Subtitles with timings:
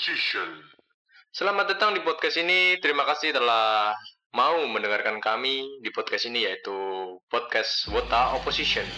[0.00, 0.48] Opposition.
[1.28, 2.80] Selamat datang di podcast ini.
[2.80, 3.92] Terima kasih telah
[4.32, 6.72] mau mendengarkan kami di podcast ini yaitu
[7.28, 8.88] podcast Wota Opposition.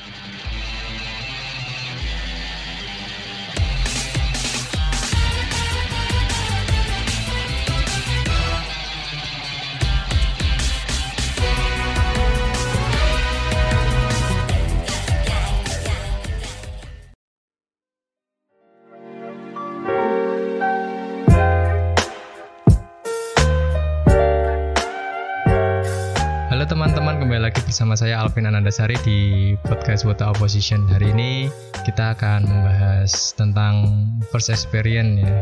[27.82, 29.18] Bersama saya Alvin Anandasari di
[29.66, 30.86] podcast Wota Opposition.
[30.86, 31.50] Hari ini
[31.82, 33.98] kita akan membahas tentang
[34.30, 35.34] first experience ya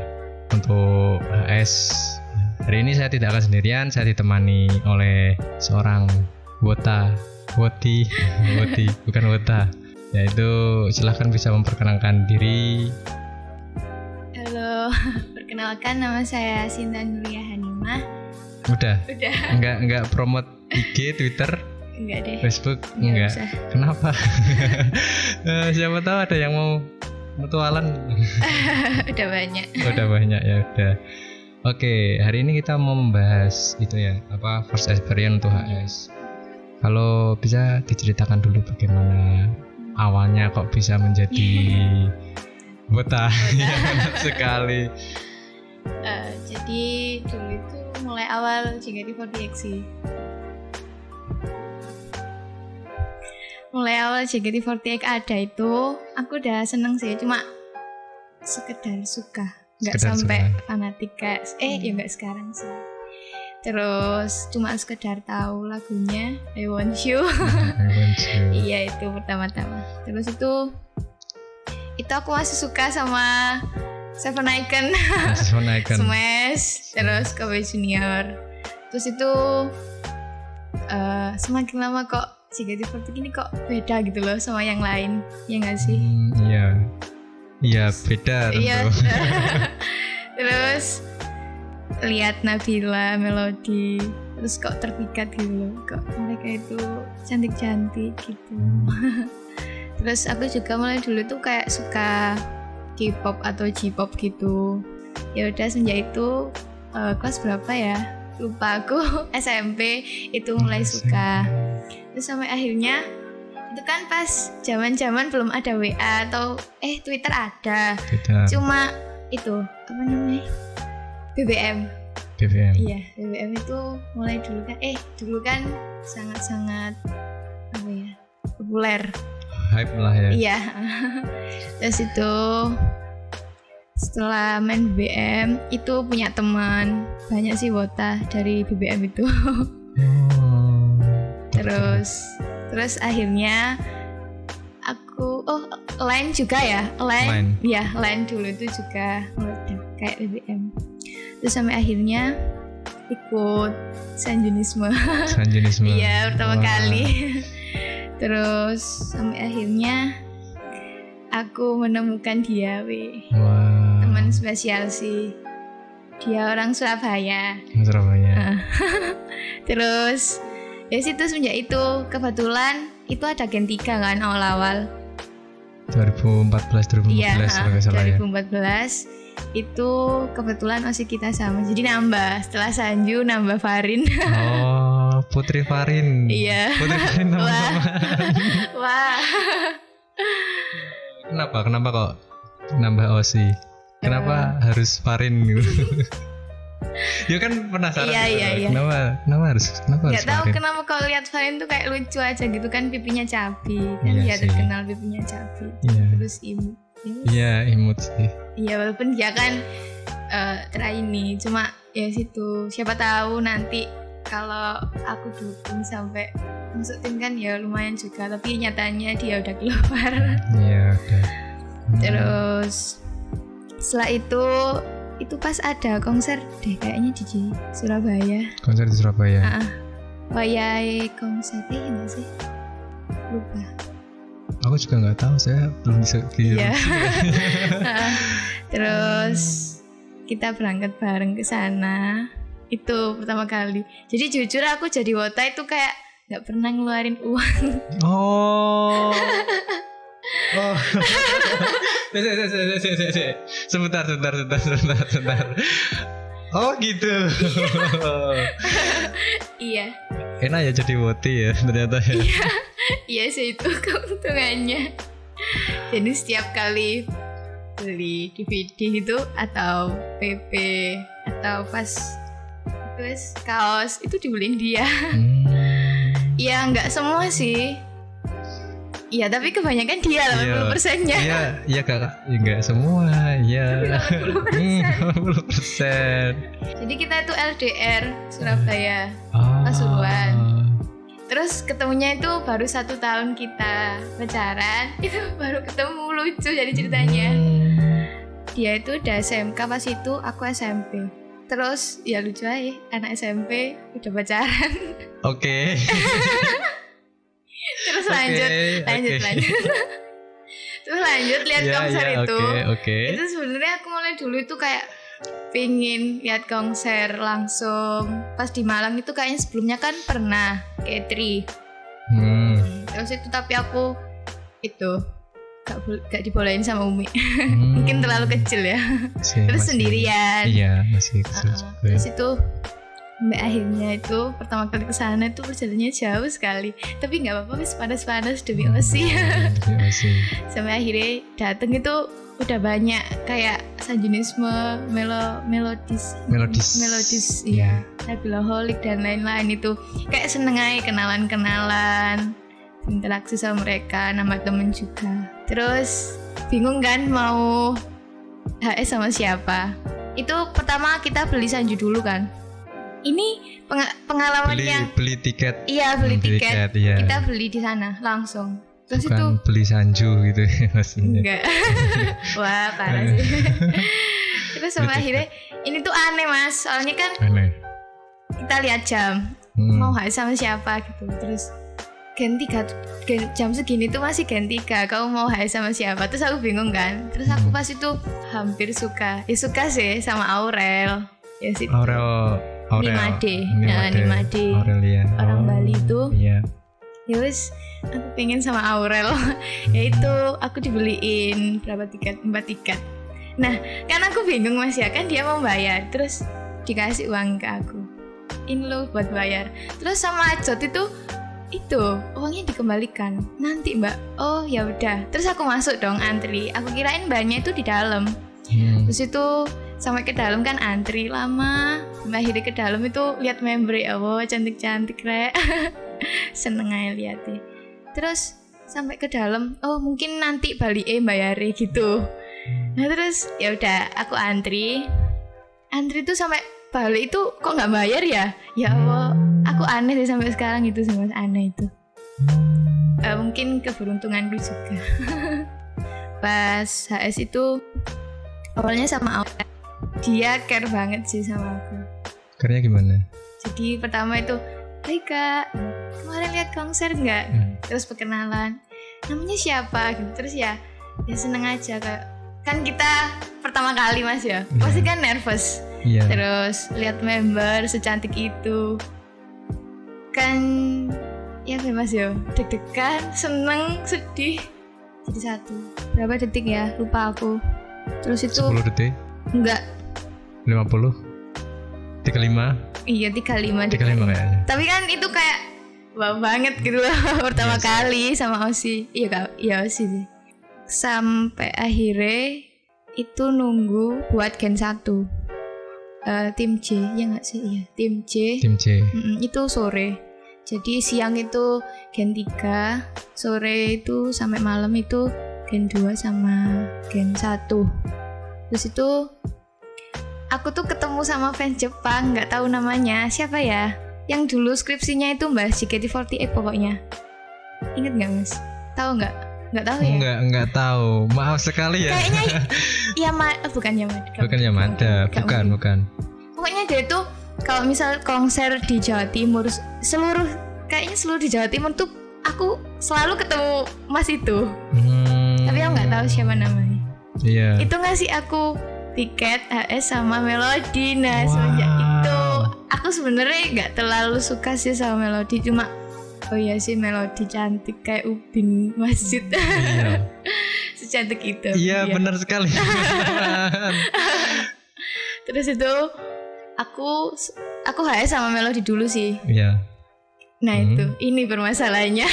[0.48, 2.00] untuk HS.
[2.64, 6.08] Hari ini saya tidak akan sendirian, saya ditemani oleh seorang
[6.64, 7.12] Wota,
[7.60, 8.08] Woti,
[8.56, 9.68] Woti, bukan Wota.
[10.16, 10.48] Yaitu
[10.96, 12.88] silahkan bisa memperkenalkan diri.
[14.32, 14.88] Halo,
[15.36, 18.00] perkenalkan nama saya Sinta Nuria Hanimah.
[18.72, 21.52] Udah, Udah, enggak enggak promote IG, Twitter,
[22.00, 22.36] enggak deh.
[22.40, 23.30] Facebook, Nggak enggak.
[23.32, 23.48] usah.
[23.68, 24.10] Kenapa?
[25.40, 26.84] Eh, siapa tahu ada yang mau
[27.36, 27.96] mutualan.
[29.10, 29.66] Udah banyak.
[29.72, 30.92] udah banyak ya udah.
[31.64, 35.94] Oke, hari ini kita mau membahas itu ya, apa first experience untuk HS.
[36.80, 39.48] Kalau bisa diceritakan dulu bagaimana
[39.96, 41.52] awalnya kok bisa menjadi
[42.92, 43.72] buta ya
[44.16, 44.88] sekali.
[46.00, 46.84] Eh, jadi
[47.24, 49.80] dulu itu mulai awal JKT48 sih.
[53.70, 57.38] Mulai awal JKT48 ada itu, aku udah seneng sih, cuma
[58.42, 59.46] sekedar suka,
[59.78, 60.60] nggak Sekedar sampai suka.
[60.66, 62.66] fanatik kayak, eh ya nggak sekarang sih.
[63.60, 67.22] Terus cuma sekedar tahu lagunya I Want You.
[68.56, 69.84] Iya itu pertama-tama.
[70.02, 70.52] Terus itu
[71.94, 73.60] itu aku masih suka sama
[74.16, 74.90] Seven Icon,
[75.30, 75.96] Masih menaikkan.
[76.00, 78.34] Smash, terus Kobe Junior.
[78.90, 79.30] Terus itu
[80.88, 85.78] eh, semakin lama kok JKT48 ini kok beda gitu loh sama yang lain, ya nggak
[85.78, 85.98] sih?
[86.02, 86.66] Hmm, iya.
[87.62, 88.58] Iya, beda tentu.
[88.66, 88.78] Iya.
[90.38, 90.86] terus
[92.02, 94.02] lihat Nabila, Melody,
[94.34, 96.78] terus kok terpikat gitu loh, kok mereka itu
[97.22, 98.54] cantik-cantik gitu.
[100.00, 102.32] Terus aku juga mulai dulu tuh kayak suka
[102.96, 104.80] K-pop atau J-pop gitu.
[105.36, 106.48] Ya udah semenjak itu
[106.96, 107.96] eh, kelas berapa ya?
[108.40, 108.96] Lupa aku
[109.44, 110.00] SMP
[110.32, 111.44] itu mulai suka.
[112.14, 113.04] Terus sampai akhirnya
[113.70, 117.94] itu kan pas zaman-zaman belum ada WA atau eh Twitter ada.
[118.10, 118.46] Beda.
[118.50, 118.90] Cuma
[119.30, 120.42] itu apa namanya?
[121.38, 121.86] BBM.
[122.40, 122.74] BBM.
[122.74, 123.78] Iya, BBM itu
[124.18, 125.60] mulai dulu kan eh dulu kan
[126.02, 126.98] sangat-sangat
[127.76, 128.10] apa ya?
[128.60, 129.02] populer.
[129.70, 130.30] Hype lah ya.
[130.34, 130.58] Iya.
[131.78, 132.34] Terus itu
[133.94, 139.24] setelah main BBM itu punya teman banyak sih wota dari BBM itu.
[140.40, 140.89] Oh.
[141.60, 142.10] Terus
[142.70, 143.76] terus akhirnya
[144.86, 145.62] aku oh
[146.00, 150.72] line juga ya line ya line dulu itu juga meledak kayak BBM.
[151.40, 152.36] Terus sampai akhirnya
[153.12, 153.72] ikut
[154.16, 154.88] sanjunisme.
[155.28, 155.88] Sanjunisme.
[156.00, 156.64] Iya pertama Wah.
[156.64, 157.06] kali.
[158.20, 158.82] Terus
[159.12, 160.12] sampai akhirnya
[161.32, 163.24] aku menemukan dia, we.
[164.00, 165.32] Teman spesial sih.
[166.20, 167.56] Dia orang Surabaya.
[167.80, 168.60] Surabaya.
[169.68, 170.36] Terus
[170.90, 174.86] ya situ semenjak itu kebetulan itu ada Gen 3 kan awal-awal.
[175.90, 178.16] 2014 2015 Iya, kalau nggak salah ya.
[178.18, 179.10] 2014
[179.52, 179.90] itu
[180.30, 181.62] kebetulan OSIS kita sama.
[181.64, 184.06] Jadi nambah setelah Sanju nambah Farin.
[184.22, 186.30] Oh, Putri Farin.
[186.30, 186.74] Iya.
[186.76, 187.42] Putri Farin Wah.
[187.42, 187.82] teman-teman.
[188.76, 189.18] Wah.
[191.24, 191.58] Kenapa?
[191.62, 192.10] Kenapa kok
[192.76, 193.46] nambah Osi?
[193.98, 194.70] Kenapa Eh.
[194.70, 195.62] harus Farin gitu?
[197.26, 198.08] Ya kan penasaran.
[198.08, 198.34] Iya, gitu.
[198.34, 198.68] iya, iya.
[198.68, 198.98] Kenapa?
[199.22, 199.64] Kenapa harus?
[199.80, 200.54] Kenapa harus Gak tahu Farin?
[200.54, 204.34] kenapa kalau lihat Farin tuh kayak lucu aja gitu kan pipinya cabi kan Iya dia
[204.34, 204.40] sih.
[204.46, 206.04] terkenal pipinya cabi Iya.
[206.12, 206.76] terus imut.
[207.26, 208.28] Iya, imut sih.
[208.56, 209.52] Iya walaupun dia kan
[210.30, 213.90] eh trainee cuma ya situ siapa tahu nanti
[214.22, 216.30] kalau aku dukung sampai
[216.70, 220.12] masuk tim kan ya lumayan juga tapi nyatanya dia udah keluar
[220.54, 221.22] Iya, udah.
[221.90, 221.98] Hmm.
[221.98, 223.02] terus
[223.76, 224.44] setelah itu
[225.20, 228.40] itu pas ada konser deh kayaknya di Surabaya.
[228.64, 229.60] Konser di Surabaya.
[229.60, 229.68] ah
[230.32, 231.60] wayai konser.
[231.68, 232.26] Eh enggak sih.
[233.28, 233.62] Lupa.
[234.66, 236.18] Aku juga nggak tahu, saya belum bisa.
[236.36, 236.72] Iya.
[237.80, 238.12] Ah,
[238.68, 239.40] terus
[240.28, 242.28] kita berangkat bareng ke sana.
[242.72, 243.84] Itu pertama kali.
[244.08, 245.94] Jadi jujur aku jadi wota itu kayak
[246.30, 247.64] nggak pernah ngeluarin uang.
[248.04, 249.10] Oh.
[250.56, 250.76] Oh.
[253.70, 255.46] Sebentar, sebentar, sebentar, sebentar, sebentar.
[256.50, 257.06] Oh gitu.
[259.62, 259.94] iya
[260.42, 262.16] Enak ya jadi woti ya ternyata ya.
[263.06, 264.90] iya sih itu keuntungannya
[265.94, 267.06] jadi setiap kali
[267.78, 270.52] beli DVD itu atau PP
[271.28, 271.90] atau pas
[272.98, 274.84] terus kaos itu dibeliin dia
[275.14, 275.46] Hmm.
[276.34, 277.76] ya nggak semua sih
[279.10, 280.54] Iya tapi kebanyakan dia Iya.
[280.54, 283.10] 80 persennya Iya, iya kakak, ya, enggak semua,
[283.42, 283.66] iya.
[284.54, 284.80] Hmm,
[285.18, 286.30] 80 persen.
[286.78, 289.66] Jadi kita itu LDR Surabaya Ah.
[289.66, 290.32] Pasuruan.
[291.26, 293.74] Terus ketemunya itu baru satu tahun kita
[294.14, 298.02] pacaran Itu baru ketemu lucu jadi ceritanya Hmm.
[298.50, 301.06] Dia itu udah SMK pas itu aku SMP
[301.46, 304.72] Terus ya lucu aja anak SMP udah pacaran
[305.22, 305.74] Oke.
[307.80, 308.50] Terus Oke, lanjut
[308.82, 309.22] lanjut oke.
[309.22, 309.50] lanjut
[310.80, 312.98] Terus lanjut lihat Iya, konser iya, itu Oke, oke.
[313.10, 314.84] Itu sebenarnya aku mulai dulu itu kayak
[315.50, 321.44] pingin lihat konser langsung pas di Malang itu kayaknya sebelumnya kan pernah Katri
[322.08, 322.58] Hmm.
[322.86, 323.94] terus itu tapi aku
[324.60, 324.90] itu
[325.62, 325.78] gak,
[326.08, 327.06] gak dibolehin sama Umi
[327.38, 327.76] Hmm.
[327.76, 328.80] mungkin terlalu kecil ya
[329.14, 331.70] Masih- terus masih- sendirian Iya, masih kecil juga.
[331.84, 332.28] terus itu
[333.20, 336.70] sampai akhirnya itu pertama kali ke sana itu perjalanannya jauh sekali.
[336.98, 339.12] Tapi nggak apa-apa wis panas-panas demi Hmm, Osi
[339.60, 340.08] demi Osi.
[340.48, 341.94] sampai akhirnya dateng itu
[342.40, 344.48] udah banyak kayak sanjunisme
[344.88, 346.80] melo melodis Melodis.
[346.80, 347.84] melodis iya.
[348.08, 349.76] Nabila Holik dan lain-lain itu.
[350.08, 352.32] Kayak seneng aja kenalan-kenalan
[352.88, 355.28] interaksi sama mereka nama temen juga.
[355.44, 356.16] Terus
[356.48, 357.76] bingung kan mau
[358.64, 359.76] HS sama siapa?
[360.16, 362.24] Itu pertama kita beli sanju dulu kan
[363.02, 363.28] ini
[363.64, 365.54] penga- pengalaman Beli yang beli tiket.
[365.64, 366.94] iya beli Hmm, tiket iya.
[366.98, 371.20] kita beli di sana langsung terus itu Bukan beli sanju gitu ya maksudnya.
[371.20, 371.42] Enggak.
[372.38, 373.22] Wah, parah sih.
[374.50, 375.30] Terus sama akhirnya
[375.62, 377.54] ini tuh aneh mas, soalnya kan Aneh.
[378.34, 379.78] kita lihat jam Hmm.
[379.78, 381.06] mau hari sama siapa gitu.
[381.18, 381.54] Terus
[382.12, 382.50] ganti
[383.04, 384.86] gen- jam segini tuh masih ganti tiga.
[384.86, 386.06] Kamu mau hari sama siapa?
[386.06, 387.10] Terus aku bingung kan.
[387.10, 387.54] Terus aku Hmm.
[387.54, 387.90] pas itu
[388.28, 391.06] hampir suka, ya suka sih sama Aurel.
[391.38, 391.66] Ya sih.
[391.68, 392.94] Aurel Aurel.
[392.94, 393.34] Nimade.
[393.60, 394.44] Nah, Nimade.
[394.54, 395.02] Aurelia.
[395.18, 396.00] Orang Oh, Bali itu.
[396.14, 396.38] Iya.
[397.04, 397.50] Ya wis,
[397.82, 399.10] aku pengen sama Aurel.
[399.74, 402.22] ya itu aku dibeliin berapa tiket?
[402.22, 402.80] Empat tiket.
[403.34, 406.22] Nah, kan aku bingung mas ya kan dia mau bayar, terus
[406.62, 407.78] dikasih uang ke aku.
[408.46, 409.50] Ini lo buat bayar.
[409.78, 410.86] Terus sama Ajot itu
[411.50, 411.82] itu
[412.14, 417.42] uangnya dikembalikan nanti mbak oh ya udah terus aku masuk dong antri aku kirain banyak
[417.42, 418.06] itu di dalam
[418.46, 418.82] Hmm.
[418.86, 419.26] terus itu
[419.80, 421.80] sampai ke dalam kan antri lama.
[422.04, 425.32] Sampai akhirnya ke dalam itu lihat member ya Allah cantik cantik rek.
[426.36, 427.40] Seneng aja liatnya.
[427.96, 428.36] Terus
[428.68, 432.04] sampai ke dalam oh mungkin nanti balik eh bayari gitu.
[432.76, 434.84] Nah terus ya udah aku antri.
[435.72, 436.38] Antri tuh sampai
[436.70, 438.24] balik itu kok nggak bayar ya?
[438.54, 439.16] Ya Allah
[439.48, 441.10] aku aneh sih sampai sekarang itu sih mas.
[441.16, 441.66] Aneh itu.
[443.00, 444.76] Eh, mungkin keberuntunganku juga.
[446.22, 447.64] Pas HS itu
[448.52, 449.49] awalnya sama Aurel
[450.00, 451.76] dia care banget sih sama aku.
[452.40, 452.96] Karena gimana?
[453.40, 454.36] jadi pertama itu
[454.80, 455.52] Hai kak
[456.00, 457.24] kemarin lihat konser nggak?
[457.28, 457.52] Hmm.
[457.60, 458.56] terus perkenalan
[459.12, 459.92] namanya siapa?
[459.92, 460.10] Gitu.
[460.16, 460.56] Terus ya
[461.04, 462.00] ya seneng aja kak.
[462.48, 463.12] Kan kita
[463.44, 464.40] pertama kali mas ya?
[464.48, 464.56] Iya.
[464.56, 465.60] pasti kan nervous.
[465.80, 466.04] Iya.
[466.08, 468.80] terus lihat member secantik itu.
[470.16, 470.40] Kan
[471.44, 472.16] ya kan, mas ya?
[472.32, 474.40] Deg-degan seneng sedih.
[475.08, 475.56] Jadi satu.
[475.92, 476.72] Berapa detik ya?
[476.80, 477.36] Lupa aku.
[478.00, 478.92] Terus itu 10 detik,
[479.32, 479.60] enggak
[480.44, 484.38] 50, 35, iya 35 detik 35 kayaknya.
[484.44, 485.38] tapi kan itu kayak
[485.92, 487.66] wah banget gitu loh pertama Iya sih.
[487.66, 488.74] kali sama Osi.
[488.90, 489.26] Iya kak.
[489.36, 490.04] Iya Osi sih.
[490.64, 492.46] Sampai akhirnya
[492.94, 495.20] itu nunggu buat gen 1
[496.00, 497.38] Eh, tim J ya nggak sih?
[497.38, 498.40] Iya tim J.
[498.40, 498.80] Tim C.
[498.80, 500.00] Mm-mm, itu sore.
[500.42, 501.60] Jadi siang itu
[501.92, 502.80] gen 3
[503.12, 505.12] sore itu sampai malam itu
[505.46, 507.44] gen 2 sama gen 1
[508.48, 508.88] terus itu
[510.30, 513.10] aku tuh ketemu sama fans Jepang nggak tahu namanya.
[513.10, 513.74] Siapa ya?
[514.06, 516.78] Yang dulu skripsinya itu mbak JKT48 pokoknya.
[517.76, 518.32] Inget nggak mas?
[518.74, 519.14] Tahu nggak?
[519.50, 519.90] Nggak tahu ya?
[519.98, 520.88] Enggak, enggak tahu.
[521.12, 521.92] Maaf sekali ya.
[521.92, 522.22] kayaknya
[523.02, 525.76] Yama eh, bukan Yamada Bukan Yamada, Nggak bukan, bukan.
[526.34, 527.04] pokoknya dia tuh
[527.42, 529.44] kalau misal konser di Jawa Timur
[529.80, 530.26] seluruh
[530.66, 531.90] kayaknya seluruh di Jawa Timur tuh
[532.22, 533.52] aku selalu ketemu
[533.86, 534.46] Mas itu.
[534.72, 535.36] Hmm.
[535.42, 536.78] tapi aku nggak tahu siapa namanya.
[537.20, 537.60] Iya.
[537.60, 538.56] itu ngasih aku
[539.00, 541.32] tiket HS sama Melody nah Wow.
[541.32, 542.20] semenjak itu
[542.68, 545.64] aku sebenarnya nggak terlalu suka sih sama Melody cuma
[546.26, 550.04] oh iya sih Melody cantik kayak ubin masjid Iya.
[550.78, 551.92] secantik itu Iya Dia.
[551.92, 552.48] benar sekali.
[555.22, 555.72] terus itu
[556.56, 557.14] aku
[557.62, 559.60] aku HS sama Melody dulu sih Iya.
[560.38, 560.66] nah Hmm.
[560.66, 562.08] itu ini permasalahannya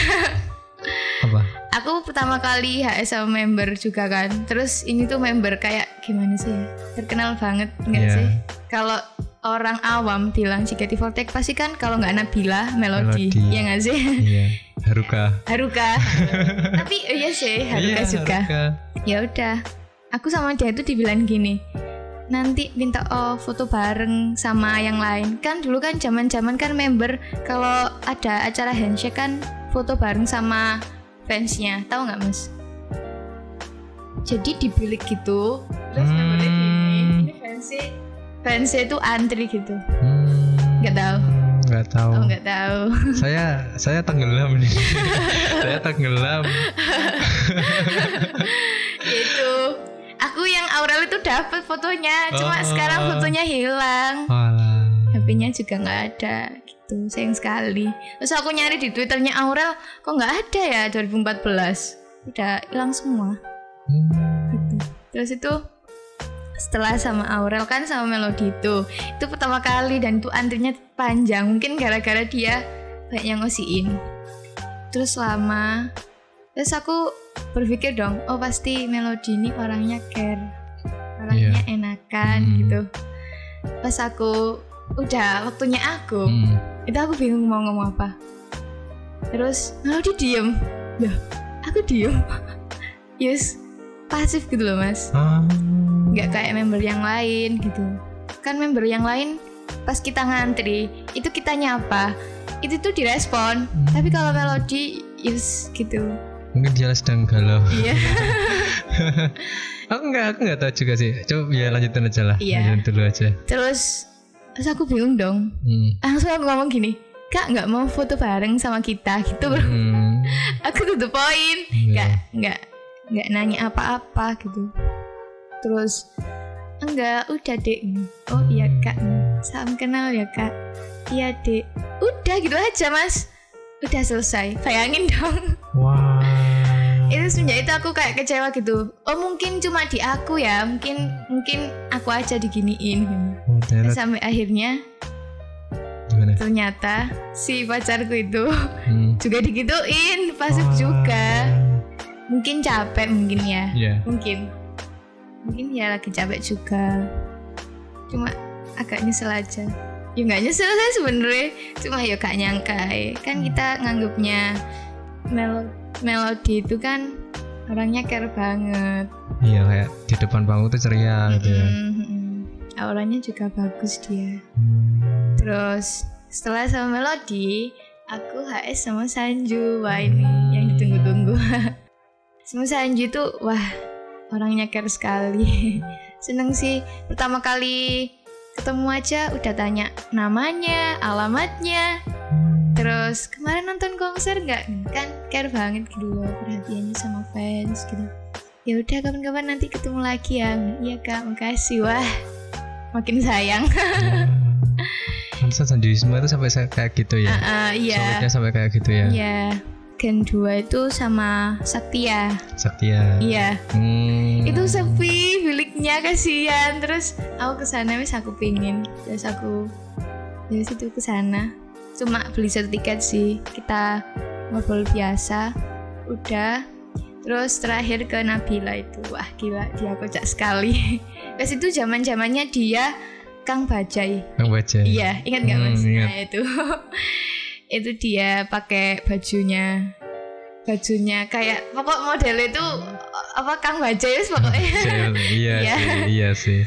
[1.23, 1.41] Apa?
[1.77, 4.29] Aku pertama kali HS sama member juga kan.
[4.45, 6.49] Terus ini tuh member kayak gimana sih?
[6.49, 6.65] Ya
[6.95, 8.13] terkenal banget nggak Iya.
[8.13, 8.27] sih?
[8.67, 8.97] Kalau
[9.41, 13.53] orang awam bilang JKT48 pasti kan kalau nggak Nabila Melody, Melody.
[13.53, 13.97] ya nggak sih?
[14.17, 14.45] Iya.
[14.83, 15.23] Haruka.
[15.49, 15.89] Haruka.
[16.75, 18.39] Tapi iya sih Haruka Iya, juga
[19.03, 19.55] ya udah.
[20.09, 21.59] Aku sama dia itu dibilang gini
[22.27, 25.39] nanti minta oh foto bareng sama yang lain.
[25.39, 29.39] Kan dulu kan zaman zaman kan member kalau ada acara handshake kan
[29.71, 30.83] foto bareng sama
[31.27, 32.47] fansnya tahu nggak mas
[34.23, 36.17] jadi di bilik gitu terus Hmm.
[36.17, 37.85] membernya gini ini fansnya
[38.41, 41.17] fansnya itu antri gitu Hmm, Nggak tahu.
[41.67, 42.11] Nggak tahu.
[42.11, 42.79] oh nggak tahu
[43.21, 44.71] Saya saya tenggelam nih.
[45.63, 46.43] saya tenggelam.
[49.03, 49.53] gitu
[50.17, 52.65] aku yang Aurel itu dapat fotonya cuma Oh.
[52.65, 54.87] sekarang fotonya hilang Walah.
[55.09, 56.37] HP-nya juga nggak ada
[56.87, 57.91] gitu sayang sekali.
[58.23, 61.43] Terus aku nyari di twitternya Aurel kok nggak ada ya 2014
[62.31, 63.35] udah hilang semua.
[63.87, 64.07] Hmm.
[64.55, 64.75] gitu.
[65.11, 65.51] Terus itu
[66.57, 71.51] setelah sama Aurel kan sama Melody itu itu pertama kali dan itu antrinya panjang.
[71.51, 72.63] Mungkin gara-gara dia
[73.11, 73.91] banyak yang ngosiin.
[74.95, 75.91] Terus lama.
[76.55, 77.11] Terus aku
[77.51, 80.39] berpikir dong oh pasti Melody ini orangnya care.
[81.19, 82.55] Orangnya enakan Hmm.
[82.63, 82.79] gitu.
[83.83, 84.63] Pas aku
[84.93, 86.55] udah waktunya aku Hmm.
[86.83, 88.15] itu aku bingung mau ngomong apa
[89.27, 90.55] terus Melody diem
[90.97, 91.13] Loh,
[91.61, 92.15] aku diem
[93.19, 93.59] yes
[94.07, 95.43] pasif gitu loh mas Ah.
[96.07, 97.83] nggak kayak member yang lain gitu
[98.39, 99.35] kan member yang lain
[99.83, 102.15] pas kita ngantri itu kita nyapa
[102.59, 103.87] itu tuh direspon Hmm.
[103.91, 106.07] tapi kalau melodi yes gitu
[106.47, 107.61] Mungkin dia sedang galau.
[107.69, 107.93] iya
[109.87, 111.11] Aku enggak, aku enggak tahu juga sih.
[111.23, 112.37] Coba ya lanjutin aja lah.
[112.39, 112.59] Iya.
[112.65, 113.27] Lanjutin dulu aja.
[113.45, 114.09] terus
[114.57, 115.53] terus aku bingung dong.
[115.61, 115.89] Hmm.
[116.01, 116.97] langsung aku ngomong gini
[117.27, 119.47] kak nggak mau foto bareng sama kita gitu.
[119.47, 120.25] Bro Hmm.
[120.67, 121.93] aku tuh the point Iya.
[121.93, 122.59] nggak nggak
[123.07, 124.67] nggak nanya apa-apa gitu.
[125.59, 126.09] Terus
[126.79, 127.79] enggak udah dek
[128.29, 128.97] oh iya kak.
[129.41, 130.49] Salam kenal ya kak.
[131.07, 131.63] Iya dek
[132.01, 133.29] udah gitu aja mas.
[133.79, 134.57] Udah selesai.
[134.65, 135.53] Bayangin dong.
[135.77, 136.16] Wah.
[137.07, 140.97] Itu semenjak itu aku kayak kecewa gitu oh mungkin cuma di aku ya mungkin
[141.27, 141.59] mungkin
[141.89, 143.07] aku aja diginiin
[143.47, 144.69] Oh, Terus ternyata sampai akhirnya
[146.09, 146.31] gimana?
[146.35, 146.95] ternyata
[147.31, 148.45] si pacarku itu
[148.83, 149.15] Hmm.
[149.17, 150.75] juga digituin pasif Wah.
[150.75, 151.25] juga
[152.27, 153.93] mungkin capek mungkin ya Iya.
[154.03, 154.51] mungkin
[155.43, 157.07] mungkin ya lagi capek juga
[158.07, 158.27] cuma
[158.75, 159.63] agak nyesel aja
[160.11, 161.45] ya nggak nyesel saya sebenarnya
[161.77, 163.15] cuma ya gak nyangka ya.
[163.17, 164.41] kan kita nganggapnya
[165.29, 165.63] mel
[166.01, 167.13] melodi itu kan
[167.67, 171.61] orangnya care banget Iya kayak di depan panggung tuh ceria gitu ya.
[171.61, 172.35] Mm-mm, mm-mm.
[172.77, 175.01] auranya juga bagus dia Hmm.
[175.37, 177.69] terus setelah sama melodi
[178.07, 181.35] aku HS sama Sanju wah ini yang ditunggu-tunggu
[182.47, 183.65] sama Sanju itu wah
[184.29, 185.79] orangnya care sekali
[186.25, 188.09] seneng sih pertama kali
[188.57, 192.01] ketemu aja udah tanya namanya alamatnya
[192.87, 194.63] terus kemarin nonton konser nggak
[194.95, 198.07] kan care banget gitu loh perhatiannya sama fans gitu
[198.63, 202.07] ya udah kapan-kapan nanti ketemu lagi ya iya kak makasih wah
[202.95, 203.67] makin sayang
[205.35, 207.29] Pantesan Sanjuisma itu sampai saya kayak gitu ya.
[207.29, 209.05] Ah, ah, iya Solidnya sampai kayak gitu ya.
[209.13, 209.39] Iya.
[210.01, 212.33] Gen 2 itu sama Saktia.
[212.57, 213.21] Saktia.
[213.21, 213.61] Iya.
[213.69, 214.49] Hmm.
[214.49, 216.81] Itu sepi biliknya kasihan.
[216.81, 218.81] Terus aku ke sana wis aku pingin.
[219.05, 219.69] Terus aku
[220.49, 221.66] dari situ ke sana.
[221.97, 223.41] Cuma beli satu tiket sih.
[223.43, 224.05] Kita
[224.49, 225.51] ngobrol biasa.
[226.05, 226.61] Udah.
[227.21, 229.01] Terus terakhir ke Nabila itu.
[229.09, 231.01] Wah, gila dia kocak sekali.
[231.35, 232.95] Terus itu zaman-zamannya dia
[233.43, 234.23] Kang Bajai.
[234.35, 234.79] Kang baca.
[234.79, 235.81] Iya, ingat nggak Hmm, mas?
[235.81, 236.07] ingat.
[236.07, 236.41] Nah itu,
[237.77, 239.91] itu dia pakai bajunya,
[240.63, 242.65] bajunya kayak pokok model itu
[243.33, 245.75] apa Kang Bajai pokoknya Iya, iya Iya.
[245.75, 246.61] sih, iya sih.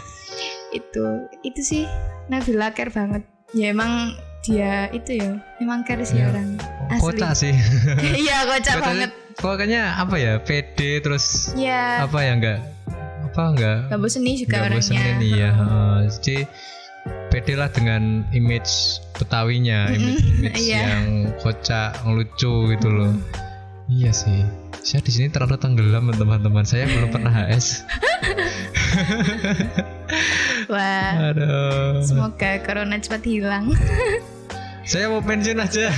[0.70, 1.04] itu,
[1.42, 1.84] itu sih
[2.28, 3.24] Nabila care banget.
[3.52, 6.32] Ya emang dia itu ya, emang care sih Iya.
[6.32, 6.48] orang.
[6.88, 7.00] Asli.
[7.02, 7.52] Kocak sih.
[8.22, 9.10] Iya kocak banget.
[9.36, 10.36] Pokoknya apa ya?
[10.38, 12.58] PD terus Ya, apa ya enggak
[13.22, 14.80] apa enggak Gak bosenin juga enggak orangnya.
[14.82, 15.48] bosenin iya.
[15.50, 15.98] heeh.
[16.10, 16.36] Jadi
[17.28, 20.80] pede lah dengan image Betawinya, image, image iya.
[20.88, 21.04] yang
[21.38, 23.12] kocak, lucu gitu loh.
[23.86, 24.40] Iya sih.
[24.80, 26.64] Saya di sini terlalu tenggelam teman-teman.
[26.64, 27.84] Saya belum pernah HS.
[30.70, 31.98] Wah, Aduh.
[32.00, 33.74] semoga corona cepat hilang.
[34.90, 35.90] Saya mau pensiun aja.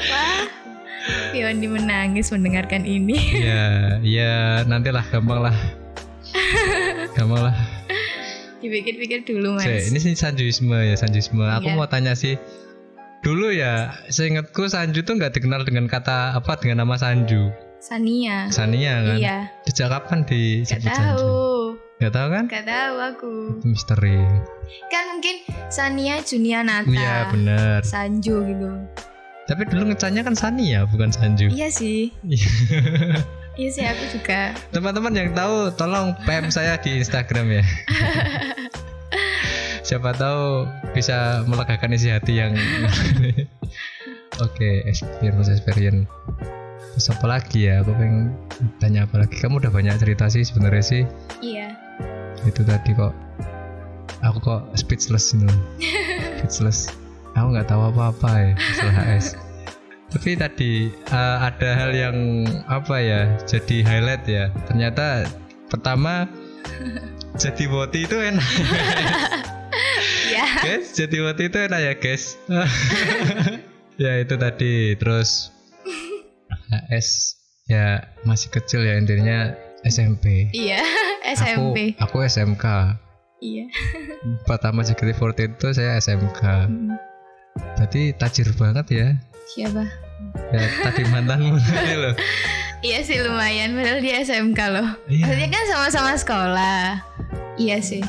[0.00, 0.42] Wah,
[1.32, 3.16] ya Andi menangis mendengarkan ini.
[3.38, 5.56] ya ya nantilah gampang lah
[7.12, 7.56] gampang lah
[8.60, 9.64] Dipikir-pikir dulu mas.
[9.64, 11.76] Cek, ini sih sanjuisme ya sanjuisme aku Iya.
[11.76, 12.36] mau tanya sih
[13.20, 17.48] dulu ya seingatku Sanju tuh nggak dikenal dengan kata apa dengan nama Sanju
[17.80, 18.52] Sania.
[18.52, 19.36] Sania kan Iya.
[19.64, 21.59] sejak kapan di Gak tahu.
[22.00, 23.32] Nggak tahu kan Gak tahu aku.
[23.54, 24.18] itu misteri
[24.86, 25.36] Kan mungkin
[25.68, 26.88] Sania Junianata.
[26.88, 28.68] iya bener Sanju gitu.
[29.44, 32.08] tapi dulu ngecannya kan Sania bukan Sanju Iya sih.
[33.52, 34.54] Iya sih aku juga.
[34.70, 37.64] teman-teman yang tahu tolong PM saya di Instagram ya
[39.82, 42.54] siapa tahu bisa melegakan isi hati yang
[44.40, 46.06] oke experience experience
[46.90, 48.32] terus apa lagi ya aku pengen
[48.78, 51.02] tanya apa lagi kamu udah banyak cerita sih sebenarnya sih
[51.40, 51.74] Iya.
[52.46, 53.12] Itu tadi kok.
[54.20, 55.48] Aku kok speechless ini.
[56.40, 56.92] Speechless.
[57.36, 59.50] Aku nggak tahu apa-apa ya masalah HS
[60.10, 62.16] tapi tadi eh, ada hal yang
[62.66, 64.50] apa ya jadi highlight ya.
[64.66, 65.30] Ternyata
[65.70, 66.26] pertama
[67.42, 68.48] jadi boti itu enak.
[70.26, 70.46] Iya.
[70.66, 72.24] guys jadi boti itu enak ya guys.
[73.96, 74.98] Ya itu tadi.
[74.98, 75.54] Terus
[76.74, 77.38] HS
[77.70, 79.54] ya masih kecil ya intinya
[79.86, 80.82] SMP Iya.
[81.34, 81.94] SMP.
[81.98, 82.66] Aku, aku SMK.
[83.40, 83.66] Iya.
[84.48, 86.40] Pertama JKT48 itu saya SMK.
[86.68, 86.92] Mm.
[87.76, 89.08] Berarti tajir banget ya.
[89.50, 89.84] Siapa?
[90.52, 92.14] Ya tadi mantanmu tadi loh.
[92.80, 93.74] Iya sih lumayan.
[93.74, 94.88] Padahal dia SMK loh.
[95.08, 95.24] Iya.
[95.26, 96.84] Maksudnya kan sama-sama sekolah.
[97.56, 98.04] Iya sih.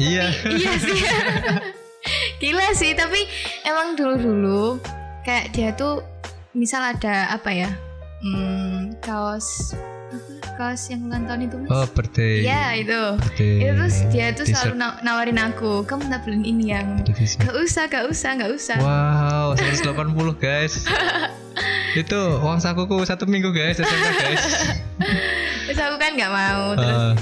[0.00, 0.26] Iya.
[0.48, 0.98] iya sih.
[2.42, 2.92] Gila sih.
[2.96, 3.20] Tapi
[3.68, 4.80] emang dulu-dulu
[5.24, 6.04] kayak dia tuh
[6.56, 7.70] misal ada apa ya?
[8.24, 9.76] Hmm, kaos
[10.54, 11.68] kaos yang ulang tahun itu mas?
[11.68, 12.34] Oh birthday.
[12.42, 13.00] Iya itu.
[13.16, 13.54] Birthday.
[13.56, 14.48] Itu terus dia T-shirt.
[14.50, 16.88] selalu na- nawarin aku, kamu tak beliin ini yang.
[17.04, 18.76] Gak usah, gak usah, gak usah.
[18.78, 19.94] Wow, 180
[20.36, 20.86] guys.
[21.94, 24.44] itu uang sakuku satu minggu guys, SMK guys.
[25.66, 26.74] Terus aku kan gak mau.
[26.74, 27.12] Terus Eh,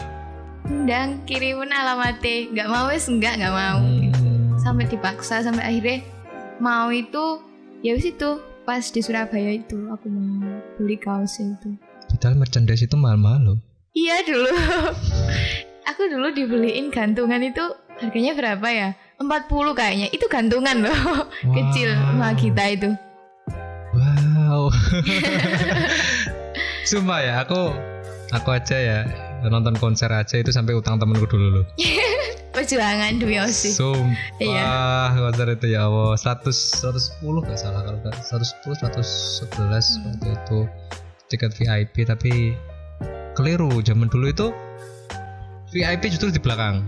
[0.65, 3.79] undang kirimin alamatnya, gak mau wes enggak, gak mau.
[3.79, 4.57] hmm.
[4.57, 6.07] Sampai dipaksa sampai akhirnya
[6.57, 7.43] mau itu
[7.81, 8.31] ya wis itu
[8.63, 11.75] pas di Surabaya itu aku mau beli kaos itu.
[12.23, 13.59] Padahal merchandise itu mahal-mahal loh.
[13.99, 14.47] Iya dulu.
[15.91, 17.59] aku dulu dibeliin gantungan itu
[17.99, 18.89] harganya berapa ya?
[19.19, 19.27] 40
[19.75, 20.07] kayaknya.
[20.15, 20.95] Itu gantungan loh.
[21.59, 22.95] Kecil sama kita itu.
[23.91, 24.71] Wow.
[26.87, 27.75] Sumpah ya, aku
[28.31, 28.99] aku aja ya
[29.43, 31.65] nonton konser aja itu sampai utang temenku dulu loh.
[32.55, 33.75] Perjuangan demi Osi.
[33.75, 35.27] Sumpah Iya.
[35.27, 36.55] konser itu ya Allah 100
[36.87, 40.07] 110 gak salah kalau nggak 110 111 Hmm.
[40.07, 40.61] waktu itu
[41.33, 42.53] tiket VIP tapi
[43.33, 44.53] keliru zaman dulu itu
[45.73, 46.85] VIP justru di belakang.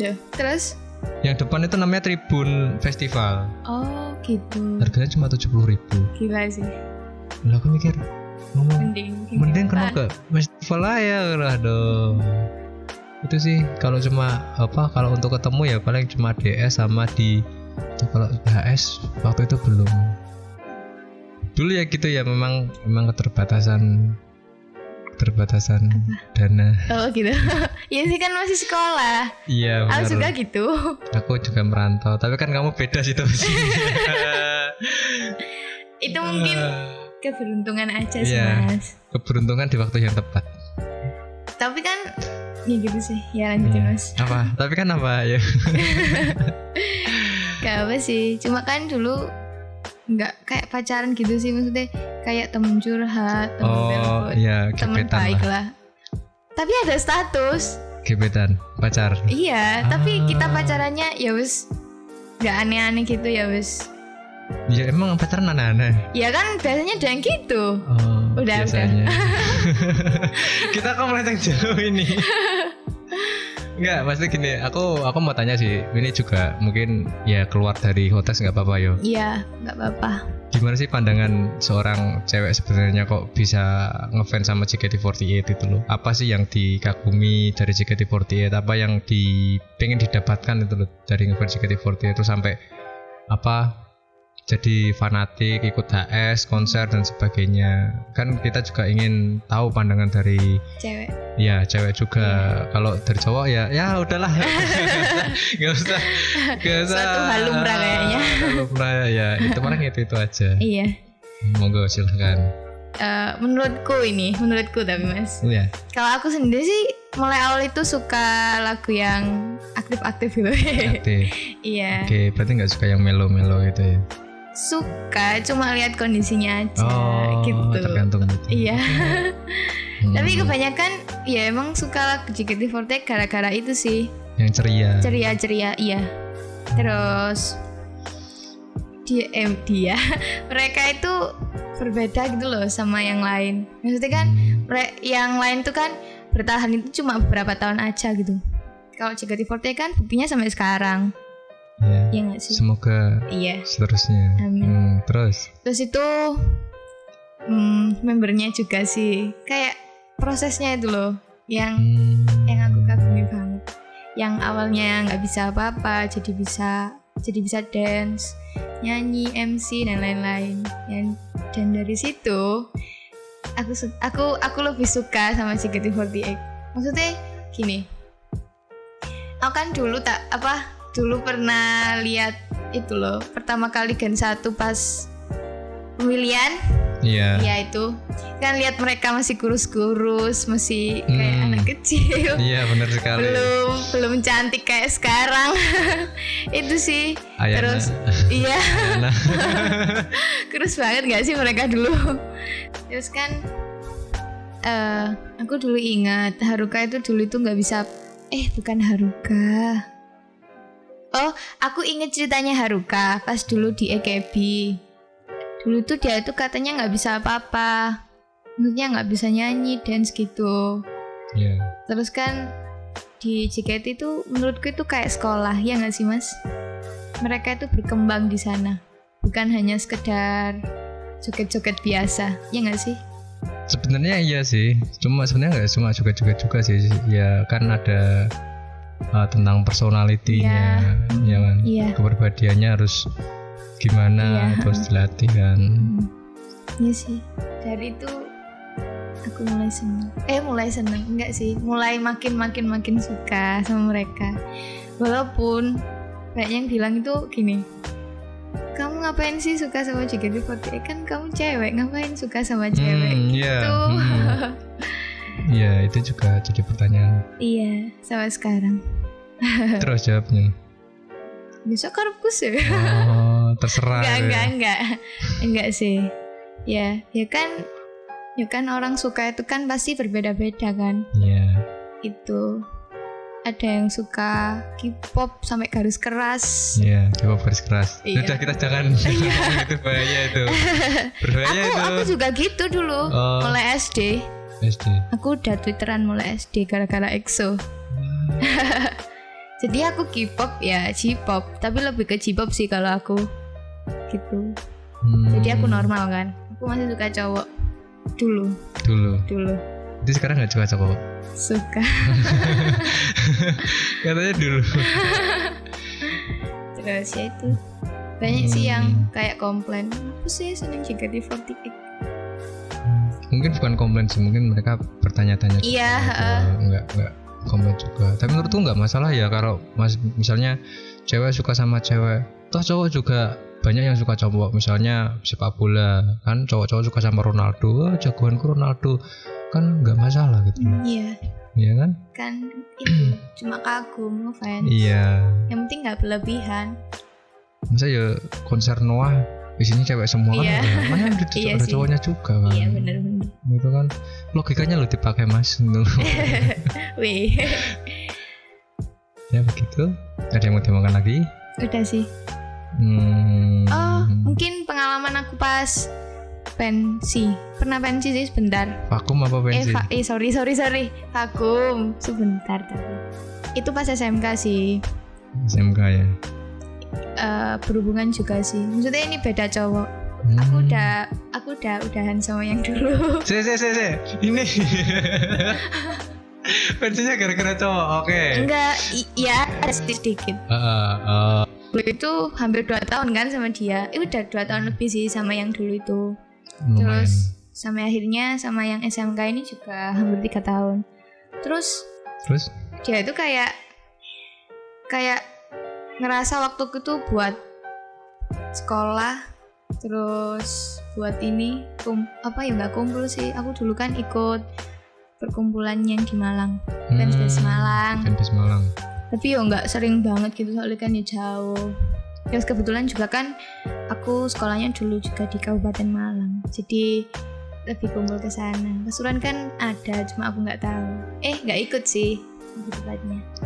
[0.00, 0.16] Duh.
[0.32, 0.80] Terus
[1.20, 3.44] Yang depan itu namanya Tribun Festival.
[3.68, 4.80] oh gitu.
[4.80, 5.96] Harganya cuma 70.000 ribu.
[6.16, 6.64] Gila sih.
[7.44, 7.92] Lah aku mikir
[8.56, 12.20] ngomong Mending mending kena ke festival aja lah dong
[13.24, 17.42] itu sih kalau cuma apa kalau untuk ketemu ya paling cuma DS sama di
[17.76, 19.88] itu kalau HS waktu itu belum
[21.56, 24.12] dulu ya gitu ya memang memang keterbatasan
[25.10, 25.88] keterbatasan
[26.30, 27.32] dana Oh gitu.
[27.94, 29.32] ya sih kan masih sekolah.
[29.48, 30.64] iya Aku juga gitu.
[31.10, 33.56] aku juga merantau tapi kan kamu beda situasinya
[35.98, 36.58] Itu mungkin
[37.18, 38.68] keberuntungan aja sih Iya.
[38.68, 39.00] mas.
[39.08, 40.44] keberuntungan di waktu yang tepat
[41.56, 41.96] Tapi kan
[42.68, 43.16] ya gitu sih.
[43.32, 43.88] Ya lanjutin Iya.
[43.88, 44.12] mas.
[44.20, 45.40] apa tapi kan apa ya
[47.58, 48.36] Gak apa sih.
[48.36, 49.24] Cuma kan dulu
[50.06, 51.90] nggak kayak pacaran gitu sih maksudnya
[52.22, 55.66] kayak temen curhat, temen oh telepon, iya temen baik lah lah.
[56.54, 57.76] Tapi ada status.
[58.00, 60.26] gebetan pacar Iya, tapi Ah.
[60.30, 61.66] kita pacarannya ya wis
[62.38, 63.90] nggak aneh-aneh gitu ya wis.
[64.70, 65.90] Ya emang pacaran aneh-aneh.
[66.14, 67.82] Ya kan biasanya ada yang gitu.
[67.82, 69.10] Oh, Udah, biasanya.
[70.74, 72.06] Kita kok melenceng jauh ini.
[73.76, 74.52] Enggak, pasti gini.
[74.64, 75.84] Aku aku mau tanya sih.
[75.92, 78.92] Ini juga mungkin ya keluar dari hotel nggak apa-apa yo.
[79.04, 80.10] Iya, nggak apa-apa.
[80.56, 85.84] Gimana sih pandangan seorang cewek sebenarnya kok bisa ngefans sama JKT48 itu loh?
[85.92, 88.56] Apa sih yang dikagumi dari JKT48?
[88.56, 92.56] Apa yang di pengen didapatkan itu loh dari ngefans JKT48 itu sampai
[93.28, 93.85] apa
[94.46, 100.38] jadi fanatik ikut HS konser dan sebagainya kan kita juga ingin tahu pandangan dari
[100.78, 101.10] Cewek.
[101.34, 102.26] ya cewek juga
[102.70, 104.30] kalau dari cowok ya ya udahlah
[105.58, 105.98] nggak usah
[106.62, 108.20] nggak usah Suatu hal lumrah kayaknya.
[108.54, 110.86] Lumrah ya itu paling itu itu aja Iya.
[111.58, 112.38] monggo silahkan
[112.96, 115.44] Eh, menurutku ini, menurutku tapi mas.
[115.44, 116.82] ya Kalau aku sendiri sih
[117.20, 118.24] mulai awal itu suka
[118.62, 120.48] lagu yang aktif-aktif gitu.
[120.48, 121.28] aktif
[121.66, 122.06] iya.
[122.06, 123.98] oke berarti nggak suka yang melo melo gitu ya
[124.56, 128.46] suka cuma lihat kondisinya aja Oh, gitu tergantung gitu.
[128.48, 128.80] iya
[129.96, 130.12] Hmm.
[130.12, 130.92] tapi kebanyakan
[131.24, 135.00] ya emang suka lagu JKT48 gara-gara itu sih yang ceria.
[135.00, 136.04] ceria-ceria iya
[136.72, 137.56] terus
[139.02, 139.96] dia eh, dia
[140.52, 141.12] mereka itu
[141.76, 144.68] berbeda gitu loh sama yang lain maksudnya kan Hmm.
[145.00, 145.88] yang lain tuh kan
[146.30, 148.36] bertahan itu cuma beberapa tahun aja gitu
[148.94, 151.00] kalau JKT48 kan buktinya sampai sekarang
[151.76, 152.08] Ya.
[152.08, 154.40] ya nggak sih Semoga iya seterusnya.
[154.40, 154.64] Amin.
[154.64, 155.52] Hmm, terus.
[155.60, 156.06] terus itu
[157.44, 159.76] hmm, membernya juga sih kayak
[160.16, 161.12] prosesnya itu loh
[161.46, 162.24] yang Hmm.
[162.48, 163.62] yang aku kagumi banget
[164.16, 166.70] yang awalnya nggak bisa apa-apa jadi bisa
[167.20, 168.32] jadi bisa dance
[168.80, 171.12] nyanyi MC dan lain-lain dan
[171.52, 172.66] dan dari situ
[173.54, 176.16] aku aku aku lebih suka sama JKT48
[176.72, 177.12] maksudnya
[177.52, 177.84] gini
[179.38, 182.34] aku kan dulu tak apa dulu pernah lihat
[182.72, 185.06] itu loh pertama kali Gen 1 pas
[185.96, 186.52] pemilihan.
[187.04, 187.38] Iya.
[187.38, 187.92] ya itu.
[188.40, 191.46] Kan lihat mereka masih kurus-kurus masih kayak Hmm.
[191.52, 192.34] anak kecil.
[192.40, 193.20] Iya, benar sekali.
[193.22, 195.54] belum belum cantik kayak sekarang.
[196.58, 197.14] Itu sih.
[197.36, 197.56] Ayana.
[197.76, 197.84] terus
[198.32, 198.58] iya.
[200.50, 202.16] Kurus banget gak sih mereka dulu?
[202.88, 203.30] Terus kan
[204.66, 205.06] eh
[205.38, 207.86] aku dulu ingat Haruka itu dulu itu nggak bisa
[208.34, 209.78] eh bukan Haruka
[211.16, 211.32] oh
[211.64, 214.34] aku inget ceritanya Haruka pas dulu di EKB
[215.64, 218.04] dulu tuh dia itu katanya nggak bisa apa-apa
[218.60, 220.84] maksudnya nggak bisa nyanyi dance gitu
[221.34, 221.58] Iya.
[221.90, 222.48] Terus kan
[223.18, 226.30] di JKT itu menurutku itu kayak sekolah ya nggak sih mas?
[227.24, 228.76] Mereka itu berkembang di sana,
[229.24, 230.60] bukan hanya sekedar
[231.24, 232.96] joget-joget biasa, ya nggak sih?
[233.66, 234.76] Sebenarnya iya sih.
[235.00, 236.86] Cuma sebenarnya nggak cuma juga-juga juga sih.
[237.08, 238.28] Ya kan ada
[239.12, 240.80] uh, tentang personalitinya,
[241.24, 241.56] ya kan.
[241.62, 241.86] Iya.
[241.96, 243.06] Kepribadiannya harus
[243.78, 244.64] gimana, Iya.
[244.64, 245.58] terus dilatih kan.
[245.60, 246.04] Hmm.
[246.76, 247.18] Iya sih.
[247.64, 248.10] Dari itu
[249.26, 250.08] aku mulai seneng.
[250.28, 251.56] Eh mulai seneng enggak sih?
[251.58, 254.36] Mulai makin makin makin suka sama mereka.
[255.00, 255.76] Walaupun
[256.36, 257.64] banyak yang bilang itu gini.
[258.76, 260.84] Kamu ngapain sih suka sama JKT48?
[260.84, 263.12] Kan kamu cewek, ngapain suka sama cewek?
[263.16, 263.56] Hmm, iya.
[263.64, 263.76] Gitu.
[263.96, 264.52] hmm.
[265.46, 267.22] Iya, itu juga jadi pertanyaan.
[267.38, 268.80] Iya, sampai sekarang.
[269.82, 270.50] Terus jawabnya.
[271.66, 272.56] Besok karepku sih.
[272.70, 274.00] Oh, terserah.
[274.02, 274.22] enggak, ya.
[274.22, 274.78] enggak, enggak.
[275.42, 275.98] Enggak sih.
[276.66, 277.48] Ya, ya kan
[278.36, 281.06] ya kan orang suka itu kan pasti berbeda-beda kan.
[281.18, 281.62] Iya.
[282.02, 282.62] Itu
[283.46, 286.74] ada yang suka K-pop sampai garis keras.
[286.82, 287.90] Iya, coba garis keras.
[288.02, 288.26] Iya.
[288.26, 290.44] Udah kita jangan ngomong itu bahaya itu.
[291.22, 291.82] Berbahaya Aku itu.
[291.86, 293.00] aku juga gitu dulu.
[293.14, 293.38] Oh.
[293.46, 294.18] Mulai SD.
[294.60, 294.86] SD.
[295.12, 297.56] Aku udah twitteran mulai SD gara-gara EXO.
[299.62, 303.16] Jadi aku K-pop ya J-pop, tapi lebih ke J-pop sih kalau aku.
[304.08, 304.52] Gitu.
[304.96, 306.26] Hmm, Jadi aku normal kan.
[306.52, 307.46] Aku masih suka cowok
[308.14, 308.46] dulu,
[308.82, 309.12] Dulu.
[309.26, 309.52] dulu.
[310.02, 310.96] Itu sekarang nggak suka cowok.
[311.34, 311.82] Suka.
[314.04, 314.60] Katanya dulu.
[316.76, 317.48] Terus ya itu.
[318.16, 318.70] Banyak sih Hmm.
[318.70, 319.92] yang kayak komplain.
[319.92, 321.85] Aku sih seneng JKT48.
[323.36, 325.60] Mungkin bukan komplain sih, mungkin mereka bertanya-tanya.
[325.60, 326.08] Iya, gitu.
[326.08, 326.40] heeh.
[326.66, 327.12] Nggak nggak
[327.46, 328.06] komplain juga.
[328.16, 330.56] Tapi menurutku nggak masalah ya kalau mas misalnya
[331.04, 333.20] cewek suka sama cewek, toh cowok juga
[333.62, 339.02] banyak yang suka cowok misalnya sepak bola kan cowok-cowok suka sama Ronaldo oh, jagoanku Ronaldo
[339.50, 341.18] kan nggak masalah gitu Iya,
[341.56, 342.58] Iya kan kan itu
[343.42, 344.70] cuma kagum ngefans.
[344.70, 346.66] iya Yang penting nggak berlebihan.
[347.66, 348.14] masa ya
[348.46, 349.18] konser Noah
[349.56, 350.60] isinya cewek semua Iya.
[350.60, 353.26] kan mana ada, Iya ada cowoknya juga kan Iya bener-bener.
[353.48, 353.86] itu kan
[354.32, 355.80] logikanya lo dipakai mas gitu.
[356.96, 357.40] Wih,
[359.28, 359.90] ya begitu
[360.26, 361.24] ada yang mau dimakan lagi
[361.56, 362.04] udah sih.
[362.76, 365.88] hmm, Oh, mungkin pengalaman aku pas
[366.54, 367.28] pensi.
[367.56, 368.68] Pernah pensi sih sebentar.
[368.86, 370.84] vakum apa Eh, pensi va- eh sorry sorry sorry.
[371.10, 372.92] Vakum sebentar tapi.
[373.54, 374.84] Itu pas SMK sih.
[375.46, 376.06] SMK ya
[377.16, 378.60] Eh, berhubungan juga sih.
[378.60, 379.86] Maksudnya ini beda cowok.
[380.16, 380.36] Hmm.
[380.42, 383.22] Aku udah aku udah udahan sama yang dulu.
[383.22, 383.88] se se se se
[384.20, 384.42] ini
[386.80, 390.34] pensinya gara-gara cowok oke Enggak, i- ya ada sedikit.
[390.48, 393.86] Ah, Dulu itu hampir 2 tahun kan sama dia.
[393.90, 396.00] Eh udah 2 tahun lebih sih sama yang dulu itu.
[396.56, 397.10] lumayan Terus
[397.52, 400.82] sampai akhirnya sama yang SMK ini juga hampir tiga tahun.
[401.44, 401.84] Terus
[402.24, 402.48] terus
[402.82, 403.52] dia itu kayak
[404.86, 405.18] kayak
[406.00, 407.32] ngerasa waktuku tuh buat
[408.52, 409.22] sekolah
[409.82, 414.40] terus buat ini kum, apa ya nggak kumpul sih aku dulu kan ikut
[415.20, 417.02] perkumpulan yang di Malang Hmm,
[417.42, 418.62] Malang Fanbase Malang
[419.10, 421.74] tapi ya nggak sering banget gitu soalnya kan ya jauh
[422.26, 423.38] Terus kebetulan juga kan
[423.86, 426.42] aku sekolahnya dulu juga di Kabupaten Malang.
[426.50, 427.06] Jadi
[427.66, 428.82] lebih kumpul ke sana.
[428.82, 430.86] Pasuruan kan ada, cuma aku nggak tahu.
[431.22, 432.18] Eh, nggak ikut sih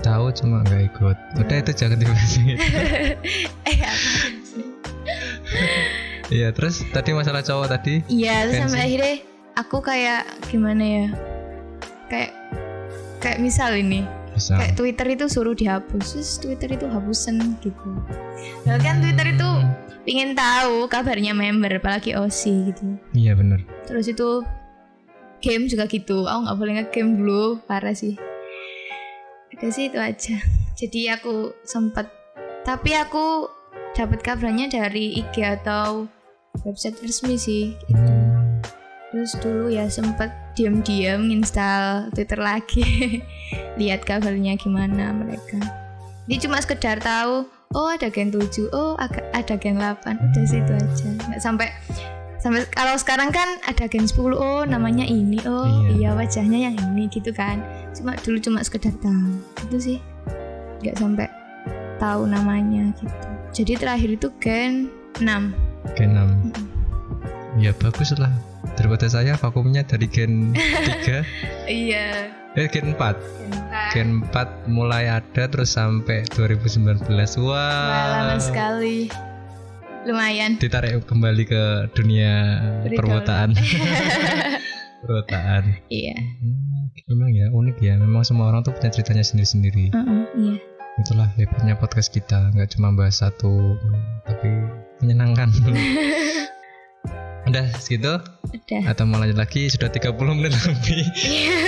[0.00, 1.16] Tahu cuma nggak ikut.
[1.42, 2.32] Udah itu jangan dibahas.
[3.70, 3.78] eh?
[6.30, 8.06] Iya, terus tadi masalah cowok tadi.
[8.06, 9.14] Iya, terus sampai akhirnya
[9.58, 11.06] aku kayak gimana ya?
[12.06, 12.32] Kayak
[13.18, 14.54] kayak misal ini, Bisa.
[14.54, 17.90] kayak Twitter itu suruh dihapus, terus Twitter itu hapusan gitu.
[18.64, 19.74] Nah, kan Twitter itu Hmm,
[20.06, 22.86] pingin tahu kabarnya member, apalagi OSI gitu.
[23.10, 23.66] Iya bener.
[23.90, 24.46] Terus itu
[25.42, 26.30] game juga gitu.
[26.30, 28.14] Aku nggak boleh nge-game dulu, parah sih.
[29.60, 30.40] Udah sih itu aja.
[30.80, 32.08] Jadi aku sempet,
[32.64, 33.44] tapi aku
[33.92, 36.08] dapat kabarnya dari IG atau
[36.64, 37.76] website resmi sih.
[37.92, 38.64] Hmm,
[39.12, 43.20] Terus dulu ya sempet diam-diam install Twitter lagi,
[43.80, 45.60] lihat kabarnya gimana mereka.
[46.24, 47.44] Ini cuma sekedar tahu,
[47.74, 48.94] oh ada gen 7, oh
[49.34, 51.08] ada gen 8, udah sih itu aja.
[51.26, 51.68] Nggak sampai
[52.40, 55.90] sampai kalau sekarang kan ada gen 10, oh namanya ini, oh Iya.
[55.92, 57.60] iya, wajahnya yang ini gitu kan.
[57.90, 59.98] Cuma dulu cuma sekedar tahu, itu sih
[60.80, 61.26] nggak sampai
[61.98, 63.12] tahu namanya gitu.
[63.52, 65.52] Jadi terakhir itu gen 6.
[65.98, 66.54] Gen 6.
[67.58, 68.30] Ya bagus lah.
[68.78, 71.26] Daripada saya vakumnya dari gen 3
[71.68, 72.30] Iya.
[72.54, 72.96] eh gen 4.
[72.96, 73.92] Gen 4.
[73.92, 77.04] Gen 4 mulai ada terus sampai 2019.
[77.42, 77.50] Wah.
[77.50, 79.10] Wah, lama sekali.
[80.06, 80.56] Lumayan.
[80.56, 82.56] Ditarik kembali ke dunia
[82.88, 83.52] perwotaan.
[85.04, 85.76] perwotaan.
[85.92, 86.16] Iya.
[86.40, 86.69] Hmm,
[87.10, 87.94] memang ya unik ya.
[87.98, 89.92] Memang semua orang tuh punya ceritanya sendiri-sendiri.
[89.92, 90.54] Heeh, iya.
[91.00, 92.52] Itulah hebatnya podcast kita.
[92.52, 93.78] Nggak cuma bahas satu,
[94.28, 94.50] tapi
[95.00, 95.48] menyenangkan.
[97.48, 98.20] Udah segitu
[98.52, 98.82] Udah.
[98.92, 101.02] atau mau lanjut lagi sudah 30 menit lebih.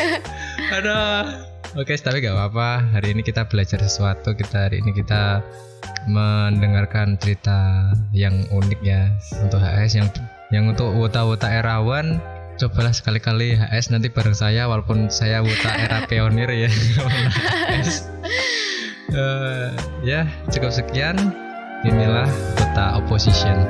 [0.79, 1.51] Aduh.
[1.73, 2.93] Oke, tapi gak apa-apa.
[2.93, 4.37] Hari ini kita belajar sesuatu.
[4.37, 5.41] Kita hari ini kita
[6.05, 9.09] mendengarkan cerita yang unik ya
[9.41, 10.09] untuk HS yang
[10.53, 12.21] yang untuk wota-wota erawan.
[12.63, 16.71] Cobalah sekali-kali HS nanti bareng saya walaupun saya wota era pionir ya.
[19.13, 19.69] Eh,
[20.09, 21.13] ya, cukup sekian.
[21.85, 22.25] Inilah
[22.57, 23.61] wota opposition.